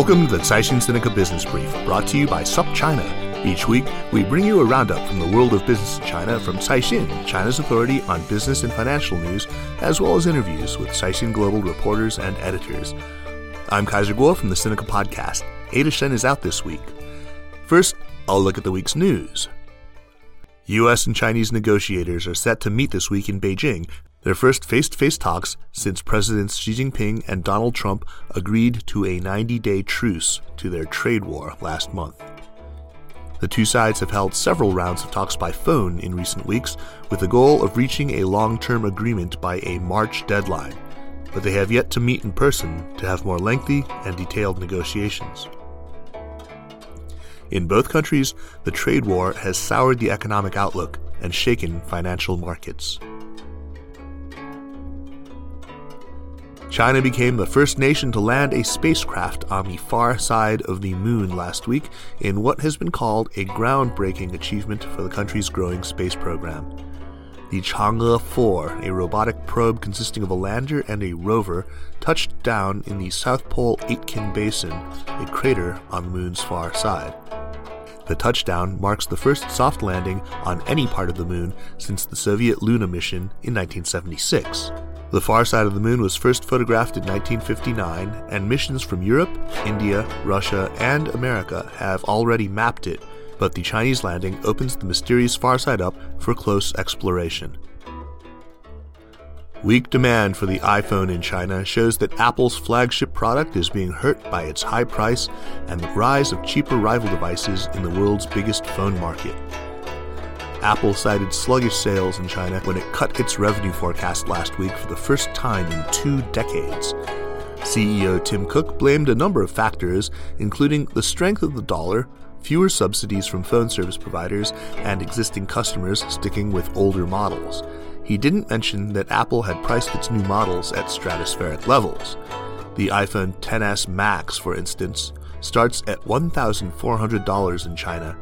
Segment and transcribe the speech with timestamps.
[0.00, 3.44] Welcome to the Caixin Sinica Business Brief, brought to you by SupChina.
[3.44, 3.84] Each week,
[4.14, 7.58] we bring you a roundup from the world of business in China from Caixin, China's
[7.58, 9.46] authority on business and financial news,
[9.82, 12.94] as well as interviews with Caixin Global reporters and editors.
[13.68, 15.42] I'm Kaiser Kuo from the Sinica Podcast.
[15.74, 16.80] Ada Shen is out this week.
[17.66, 17.94] First,
[18.26, 19.50] I'll look at the week's news.
[20.64, 21.04] U.S.
[21.04, 23.86] and Chinese negotiators are set to meet this week in Beijing
[24.22, 28.04] their first face to face talks since Presidents Xi Jinping and Donald Trump
[28.34, 32.22] agreed to a 90 day truce to their trade war last month.
[33.40, 36.76] The two sides have held several rounds of talks by phone in recent weeks
[37.08, 40.74] with the goal of reaching a long term agreement by a March deadline,
[41.32, 45.48] but they have yet to meet in person to have more lengthy and detailed negotiations.
[47.50, 48.34] In both countries,
[48.64, 53.00] the trade war has soured the economic outlook and shaken financial markets.
[56.70, 60.94] China became the first nation to land a spacecraft on the far side of the
[60.94, 61.88] moon last week
[62.20, 66.70] in what has been called a groundbreaking achievement for the country's growing space program.
[67.50, 71.66] The Chang'e 4, a robotic probe consisting of a lander and a rover,
[71.98, 77.14] touched down in the South Pole Aitken Basin, a crater on the moon's far side.
[78.06, 82.14] The touchdown marks the first soft landing on any part of the moon since the
[82.14, 84.70] Soviet Luna mission in 1976.
[85.10, 89.30] The far side of the moon was first photographed in 1959, and missions from Europe,
[89.66, 93.02] India, Russia, and America have already mapped it,
[93.36, 97.58] but the Chinese landing opens the mysterious far side up for close exploration.
[99.64, 104.22] Weak demand for the iPhone in China shows that Apple's flagship product is being hurt
[104.30, 105.28] by its high price
[105.66, 109.34] and the rise of cheaper rival devices in the world's biggest phone market.
[110.62, 114.88] Apple cited sluggish sales in China when it cut its revenue forecast last week for
[114.88, 116.92] the first time in two decades.
[117.60, 122.08] CEO Tim Cook blamed a number of factors, including the strength of the dollar,
[122.42, 127.62] fewer subsidies from phone service providers, and existing customers sticking with older models.
[128.04, 132.16] He didn't mention that Apple had priced its new models at stratospheric levels.
[132.74, 138.16] The iPhone XS Max, for instance, starts at $1,400 in China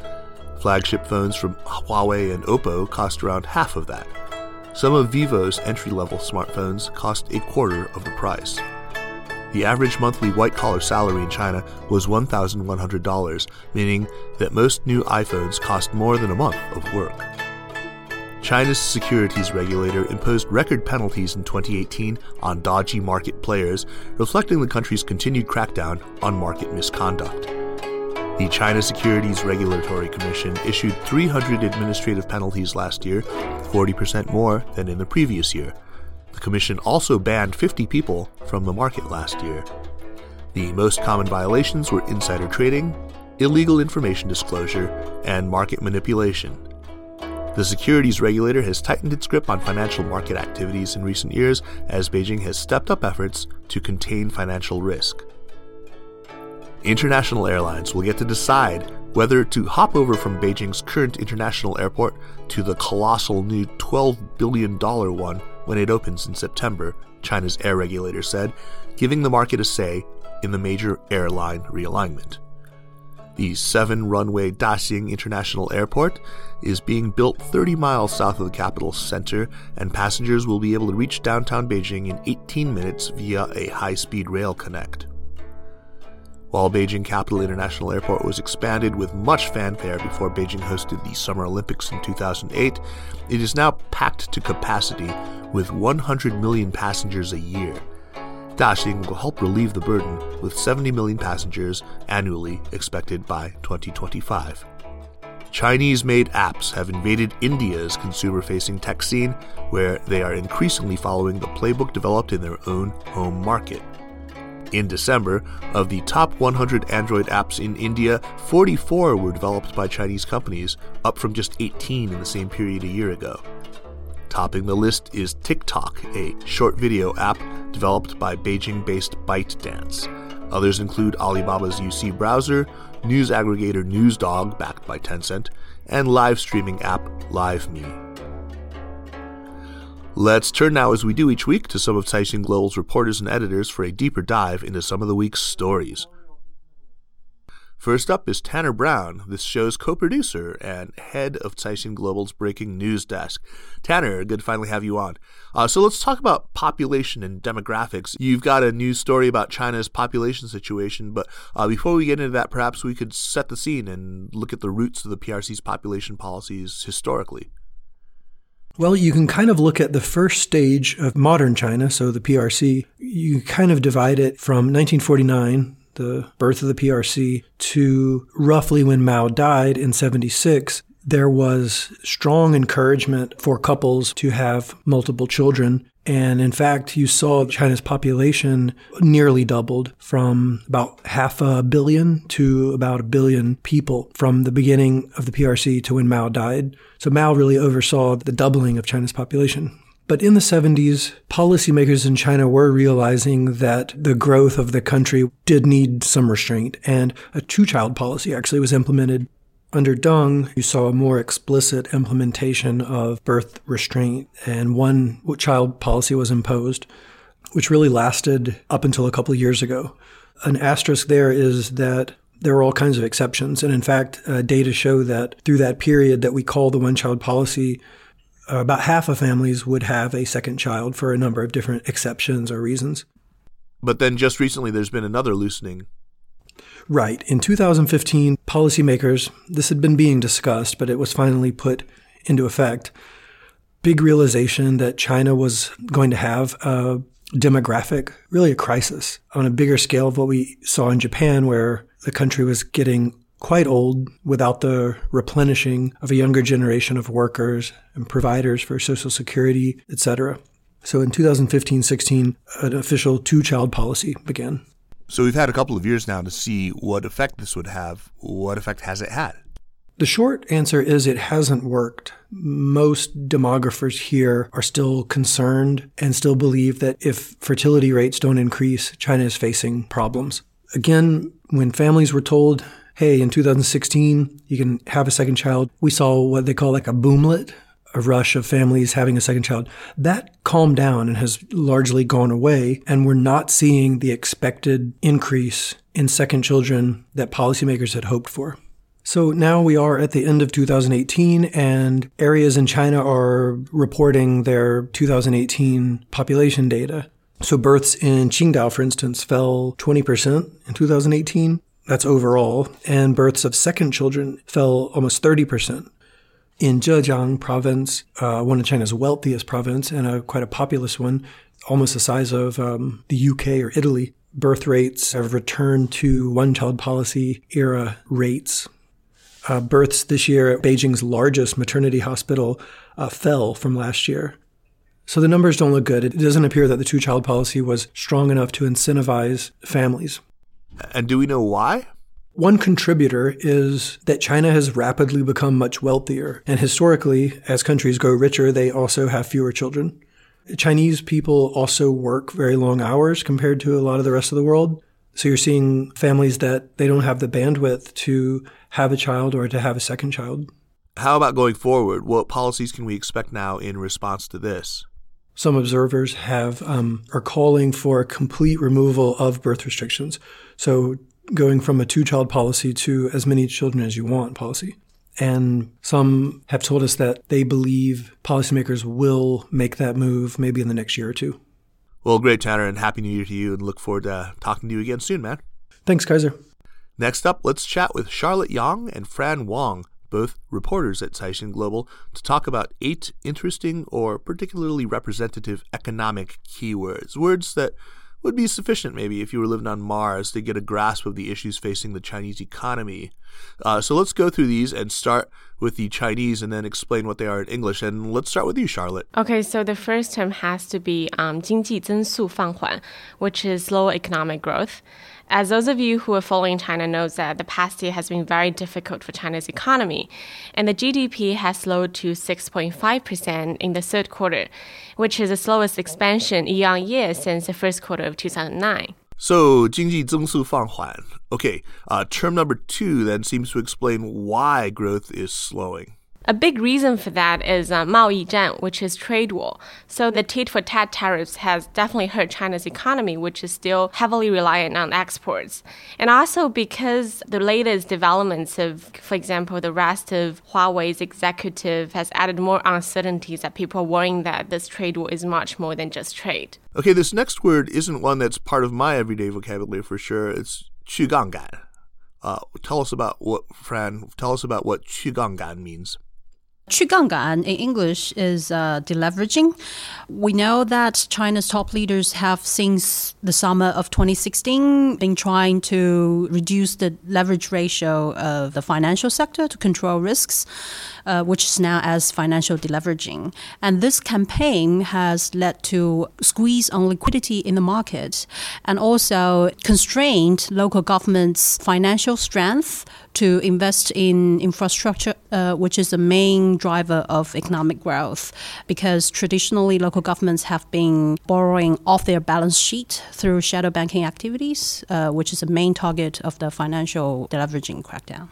[0.61, 4.07] Flagship phones from Huawei and Oppo cost around half of that.
[4.75, 8.61] Some of Vivo's entry level smartphones cost a quarter of the price.
[9.53, 14.07] The average monthly white collar salary in China was $1,100, meaning
[14.39, 17.19] that most new iPhones cost more than a month of work.
[18.43, 23.87] China's securities regulator imposed record penalties in 2018 on dodgy market players,
[24.17, 27.58] reflecting the country's continued crackdown on market misconduct.
[28.39, 34.97] The China Securities Regulatory Commission issued 300 administrative penalties last year, 40% more than in
[34.97, 35.75] the previous year.
[36.33, 39.65] The Commission also banned 50 people from the market last year.
[40.53, 42.95] The most common violations were insider trading,
[43.41, 44.87] illegal information disclosure,
[45.25, 46.57] and market manipulation.
[47.57, 52.09] The securities regulator has tightened its grip on financial market activities in recent years as
[52.09, 55.25] Beijing has stepped up efforts to contain financial risk.
[56.85, 62.15] International airlines will get to decide whether to hop over from Beijing's current international airport
[62.51, 68.23] to the colossal new $12 billion one when it opens in September, China's air regulator
[68.23, 68.53] said,
[68.97, 70.05] giving the market a say
[70.45, 72.39] in the major airline realignment.
[73.35, 76.21] The seven runway Daxing International Airport
[76.63, 80.89] is being built 30 miles south of the capital center, and passengers will be able
[80.89, 85.07] to reach downtown Beijing in 18 minutes via a high speed rail connect.
[86.51, 91.45] While Beijing Capital International Airport was expanded with much fanfare before Beijing hosted the Summer
[91.45, 92.81] Olympics in 2008,
[93.29, 95.13] it is now packed to capacity
[95.53, 97.75] with 100 million passengers a year.
[98.57, 104.65] Daxing will help relieve the burden with 70 million passengers annually expected by 2025.
[105.51, 109.33] Chinese made apps have invaded India's consumer facing tech scene,
[109.69, 113.83] where they are increasingly following the playbook developed in their own home market.
[114.73, 115.43] In December,
[115.73, 121.19] of the top 100 Android apps in India, 44 were developed by Chinese companies, up
[121.19, 123.41] from just 18 in the same period a year ago.
[124.29, 127.39] Topping the list is TikTok, a short video app
[127.73, 130.07] developed by Beijing based ByteDance.
[130.53, 132.67] Others include Alibaba's UC browser,
[133.05, 135.49] news aggregator NewsDog, backed by Tencent,
[135.87, 138.08] and live streaming app LiveMe.
[140.21, 143.29] Let's turn now, as we do each week, to some of Caixin Global's reporters and
[143.29, 146.09] editors for a deeper dive into some of the week's stories.
[147.77, 152.77] First up is Tanner Brown, this show's co producer and head of Caixin Global's breaking
[152.77, 153.41] news desk.
[153.85, 155.19] Tanner, good to finally have you on.
[155.55, 158.17] Uh, so let's talk about population and demographics.
[158.19, 162.33] You've got a news story about China's population situation, but uh, before we get into
[162.33, 165.61] that, perhaps we could set the scene and look at the roots of the PRC's
[165.61, 167.53] population policies historically.
[168.79, 172.21] Well, you can kind of look at the first stage of modern China, so the
[172.21, 172.87] PRC.
[172.97, 179.05] You kind of divide it from 1949, the birth of the PRC, to roughly when
[179.05, 180.85] Mao died in 76.
[181.05, 187.45] There was strong encouragement for couples to have multiple children and in fact, you saw
[187.45, 194.45] China's population nearly doubled from about half a billion to about a billion people from
[194.45, 196.77] the beginning of the PRC to when Mao died.
[196.97, 199.79] So Mao really oversaw the doubling of China's population.
[200.07, 205.31] But in the 70s, policymakers in China were realizing that the growth of the country
[205.45, 209.29] did need some restraint, and a two child policy actually was implemented
[209.73, 216.15] under Deng, you saw a more explicit implementation of birth restraint, and one child policy
[216.15, 216.87] was imposed,
[217.53, 219.97] which really lasted up until a couple of years ago.
[220.45, 223.63] An asterisk there is that there were all kinds of exceptions.
[223.63, 226.95] And in fact, uh, data show that through that period that we call the one
[226.95, 227.81] child policy,
[228.51, 231.89] uh, about half of families would have a second child for a number of different
[231.89, 233.05] exceptions or reasons.
[233.83, 235.87] But then just recently, there's been another loosening
[236.89, 237.23] Right.
[237.27, 241.83] In 2015, policymakers, this had been being discussed, but it was finally put
[242.25, 242.91] into effect.
[243.83, 247.03] Big realization that China was going to have a
[247.35, 251.87] demographic, really a crisis on a bigger scale of what we saw in Japan, where
[252.05, 257.73] the country was getting quite old without the replenishing of a younger generation of workers
[257.95, 260.39] and providers for Social Security, etc.
[260.83, 264.65] So in 2015 16, an official two child policy began.
[265.09, 268.13] So we've had a couple of years now to see what effect this would have.
[268.19, 269.37] What effect has it had?
[269.97, 272.13] The short answer is it hasn't worked.
[272.31, 278.95] Most demographers here are still concerned and still believe that if fertility rates don't increase,
[278.99, 280.43] China is facing problems.
[280.75, 282.63] Again, when families were told,
[282.95, 286.87] hey, in 2016, you can have a second child, we saw what they call like
[286.87, 287.53] a boomlet,
[287.95, 289.69] a rush of families having a second child.
[289.97, 292.83] That calmed down and has largely gone away.
[292.87, 298.59] And we're not seeing the expected increase in second children that policymakers had hoped for.
[299.05, 304.43] So now we are at the end of 2018, and areas in China are reporting
[304.43, 307.11] their 2018 population data.
[307.41, 311.61] So births in Qingdao, for instance, fell 20% in 2018.
[311.87, 312.69] That's overall.
[312.87, 315.89] And births of second children fell almost 30%
[316.59, 321.25] in Zhejiang province, uh, one of China's wealthiest province and a, quite a populous one,
[321.69, 324.15] almost the size of um, the UK or Italy.
[324.35, 328.69] Birth rates have returned to one child policy era rates.
[329.49, 332.61] Uh, births this year at Beijing's largest maternity hospital
[332.97, 334.35] uh, fell from last year.
[335.07, 336.05] So the numbers don't look good.
[336.05, 340.21] It doesn't appear that the two child policy was strong enough to incentivize families.
[340.93, 341.87] And do we know why?
[342.33, 346.43] One contributor is that China has rapidly become much wealthier.
[346.47, 350.01] And historically, as countries grow richer, they also have fewer children.
[350.57, 354.37] Chinese people also work very long hours compared to a lot of the rest of
[354.37, 354.83] the world.
[355.15, 359.49] So you're seeing families that they don't have the bandwidth to have a child or
[359.49, 360.51] to have a second child.
[360.97, 362.07] How about going forward?
[362.07, 364.85] What policies can we expect now in response to this?
[365.35, 370.19] Some observers have um, are calling for a complete removal of birth restrictions.
[370.57, 370.97] So
[371.35, 374.77] going from a two child policy to as many children as you want policy.
[375.21, 380.69] And some have told us that they believe policymakers will make that move maybe in
[380.69, 381.41] the next year or two.
[382.05, 384.77] Well, great, Tanner, and Happy New Year to you, and look forward to talking to
[384.77, 385.41] you again soon, man.
[385.85, 386.35] Thanks, Kaiser.
[386.97, 391.89] Next up, let's chat with Charlotte Yang and Fran Wong, both reporters at Caixin Global,
[392.15, 397.17] to talk about eight interesting or particularly representative economic keywords.
[397.17, 397.75] Words that
[398.24, 401.16] would be sufficient maybe if you were living on Mars to get a grasp of
[401.16, 403.12] the issues facing the Chinese economy.
[403.66, 405.30] Uh, so let's go through these and start
[405.60, 407.82] with the Chinese and then explain what they are in English.
[407.82, 409.08] And let's start with you, Charlotte.
[409.18, 412.82] Okay, so the first term has to be um, 经济增速放缓,
[413.20, 414.82] which is slow economic growth.
[415.30, 418.26] As those of you who are following China knows that the past year has been
[418.26, 420.10] very difficult for China's economy,
[420.54, 424.48] and the GDP has slowed to 6.5% in the third quarter,
[424.96, 428.94] which is the slowest expansion year on year since the first quarter of 2009.
[429.18, 430.94] So, 经济增速放缓.
[431.30, 435.96] Okay, uh, term number two then seems to explain why growth is slowing.
[436.28, 439.60] A big reason for that is uh, 贸易战, which is trade war.
[439.90, 444.30] So the tit for tat tariffs has definitely hurt China's economy, which is still heavily
[444.30, 445.64] reliant on exports.
[446.00, 452.10] And also because the latest developments of, for example, the rest of Huawei's executive has
[452.14, 455.90] added more uncertainties that people are worrying that this trade war is much more than
[455.90, 456.58] just trade.
[456.78, 460.30] Okay, this next word isn't one that's part of my everyday vocabulary for sure.
[460.30, 461.50] It's 去杠杆.
[462.22, 465.98] Uh, tell us about what, Fran, tell us about what 去杠杆 means.
[466.69, 469.59] Chugangan in English is uh, deleveraging.
[470.09, 476.29] We know that China's top leaders have since the summer of 2016 been trying to
[476.31, 480.47] reduce the leverage ratio of the financial sector to control risks
[481.09, 483.35] uh, which is now as financial deleveraging.
[483.63, 488.27] And this campaign has led to squeeze on liquidity in the market
[488.65, 492.85] and also constrained local governments' financial strength
[493.15, 498.33] to invest in infrastructure, uh, which is the main driver of economic growth,
[498.67, 504.85] because traditionally local governments have been borrowing off their balance sheet through shadow banking activities,
[504.91, 508.29] uh, which is the main target of the financial deleveraging crackdown.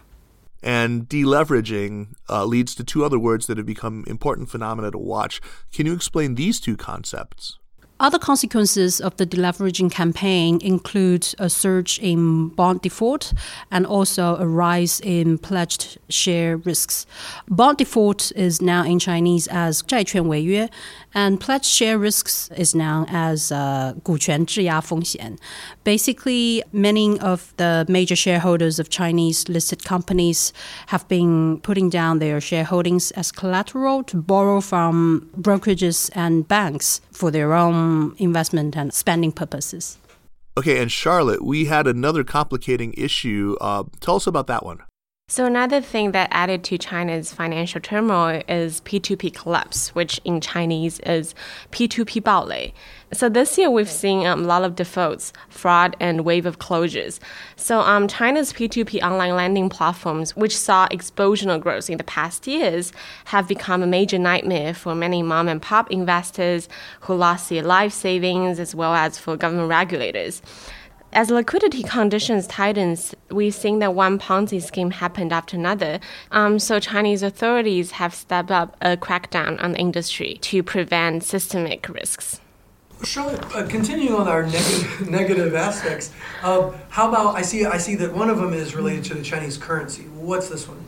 [0.63, 5.41] And deleveraging uh, leads to two other words that have become important phenomena to watch.
[5.73, 7.59] Can you explain these two concepts?
[8.02, 13.32] Other consequences of the deleveraging campaign include a surge in bond default
[13.70, 17.06] and also a rise in pledged share risks.
[17.48, 20.68] Bond default is now in Chinese as 债券违约,
[21.14, 25.38] and pledged share risks is known as uh, 股权质押风险.
[25.84, 30.52] Basically, many of the major shareholders of Chinese listed companies
[30.88, 37.30] have been putting down their shareholdings as collateral to borrow from brokerages and banks for
[37.30, 37.85] their own
[38.19, 39.99] investment and spending purposes.
[40.59, 43.57] Okay, and Charlotte, we had another complicating issue.
[43.61, 44.81] Uh, tell us about that one.
[45.29, 51.01] So, another thing that added to China's financial turmoil is P2P collapse, which in Chinese
[51.01, 51.35] is
[51.73, 52.73] P2P 暴雷.
[53.13, 57.19] So, this year we've seen um, a lot of defaults, fraud, and wave of closures.
[57.57, 62.93] So, um, China's P2P online lending platforms, which saw explosional growth in the past years,
[63.25, 66.69] have become a major nightmare for many mom and pop investors
[67.01, 70.41] who lost their life savings as well as for government regulators.
[71.17, 75.99] As liquidity conditions tightens, we've seen that one Ponzi scheme happened after another.
[76.31, 81.89] Um, so Chinese authorities have stepped up a crackdown on the industry to prevent systemic
[81.89, 82.43] risks.
[83.03, 87.95] Charlotte, uh, continuing on our negative, negative aspects, uh, how about I see I see
[87.95, 90.03] that one of them is related to the Chinese currency.
[90.03, 90.85] What's this one?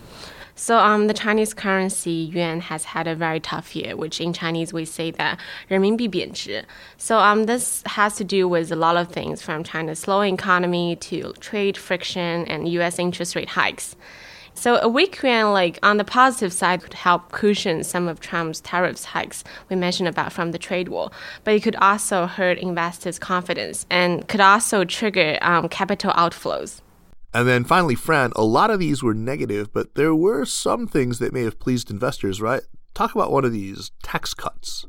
[0.57, 4.71] So um, the Chinese currency yuan has had a very tough year, which in Chinese
[4.73, 6.63] we say that 人民币贬值.
[6.97, 10.95] So um, this has to do with a lot of things, from China's slow economy
[10.97, 12.99] to trade friction and U.S.
[12.99, 13.95] interest rate hikes.
[14.55, 18.61] So a weak yuan, like on the positive side, could help cushion some of Trump's
[18.61, 21.09] tariffs hikes we mentioned about from the trade war,
[21.43, 26.81] but it could also hurt investors' confidence and could also trigger um, capital outflows.
[27.34, 31.18] And then finally, Fran, a lot of these were negative, but there were some things
[31.18, 32.62] that may have pleased investors, right?
[32.94, 34.86] Talk about one of these tax cuts.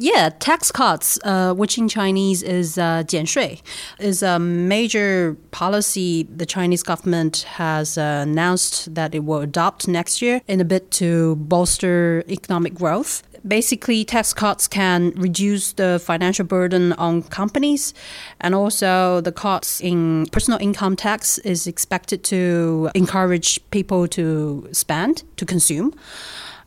[0.00, 3.60] Yeah, tax cuts, uh, which in Chinese is uh, 减税,
[3.98, 10.22] is a major policy the Chinese government has uh, announced that it will adopt next
[10.22, 13.24] year in a bid to bolster economic growth.
[13.46, 17.94] Basically, tax cuts can reduce the financial burden on companies,
[18.40, 25.22] and also the cuts in personal income tax is expected to encourage people to spend,
[25.36, 25.94] to consume.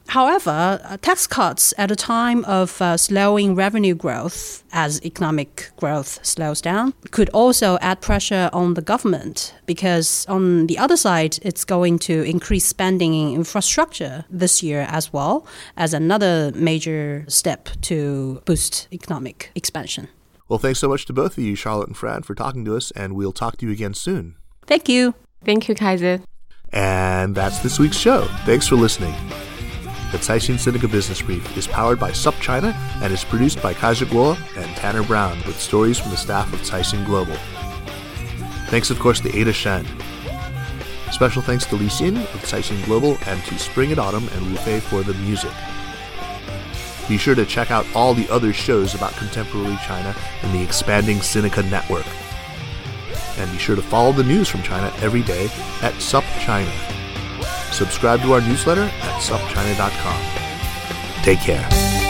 [0.07, 6.19] However, uh, tax cuts at a time of uh, slowing revenue growth as economic growth
[6.25, 11.63] slows down could also add pressure on the government because, on the other side, it's
[11.63, 15.45] going to increase spending in infrastructure this year as well
[15.77, 20.09] as another major step to boost economic expansion.
[20.49, 22.91] Well, thanks so much to both of you, Charlotte and Fran, for talking to us,
[22.91, 24.35] and we'll talk to you again soon.
[24.67, 25.15] Thank you.
[25.45, 26.21] Thank you, Kaiser.
[26.73, 28.25] And that's this week's show.
[28.45, 29.15] Thanks for listening.
[30.11, 34.37] The Caixin Sinica Business Brief is powered by SupChina and is produced by Kaiser Kuo
[34.57, 37.35] and Tanner Brown with stories from the staff of Caixin Global.
[38.67, 39.85] Thanks, of course, to Ada Shen.
[41.11, 44.57] Special thanks to Li Xin of Caixin Global and to Spring and Autumn and Wu
[44.57, 45.51] Fei for the music.
[47.07, 50.13] Be sure to check out all the other shows about contemporary China
[50.43, 52.05] in the expanding Sinica network.
[53.37, 55.45] And be sure to follow the news from China every day
[55.81, 56.90] at SupChina.
[57.71, 60.21] Subscribe to our newsletter at supchina.com.
[61.23, 62.00] Take care.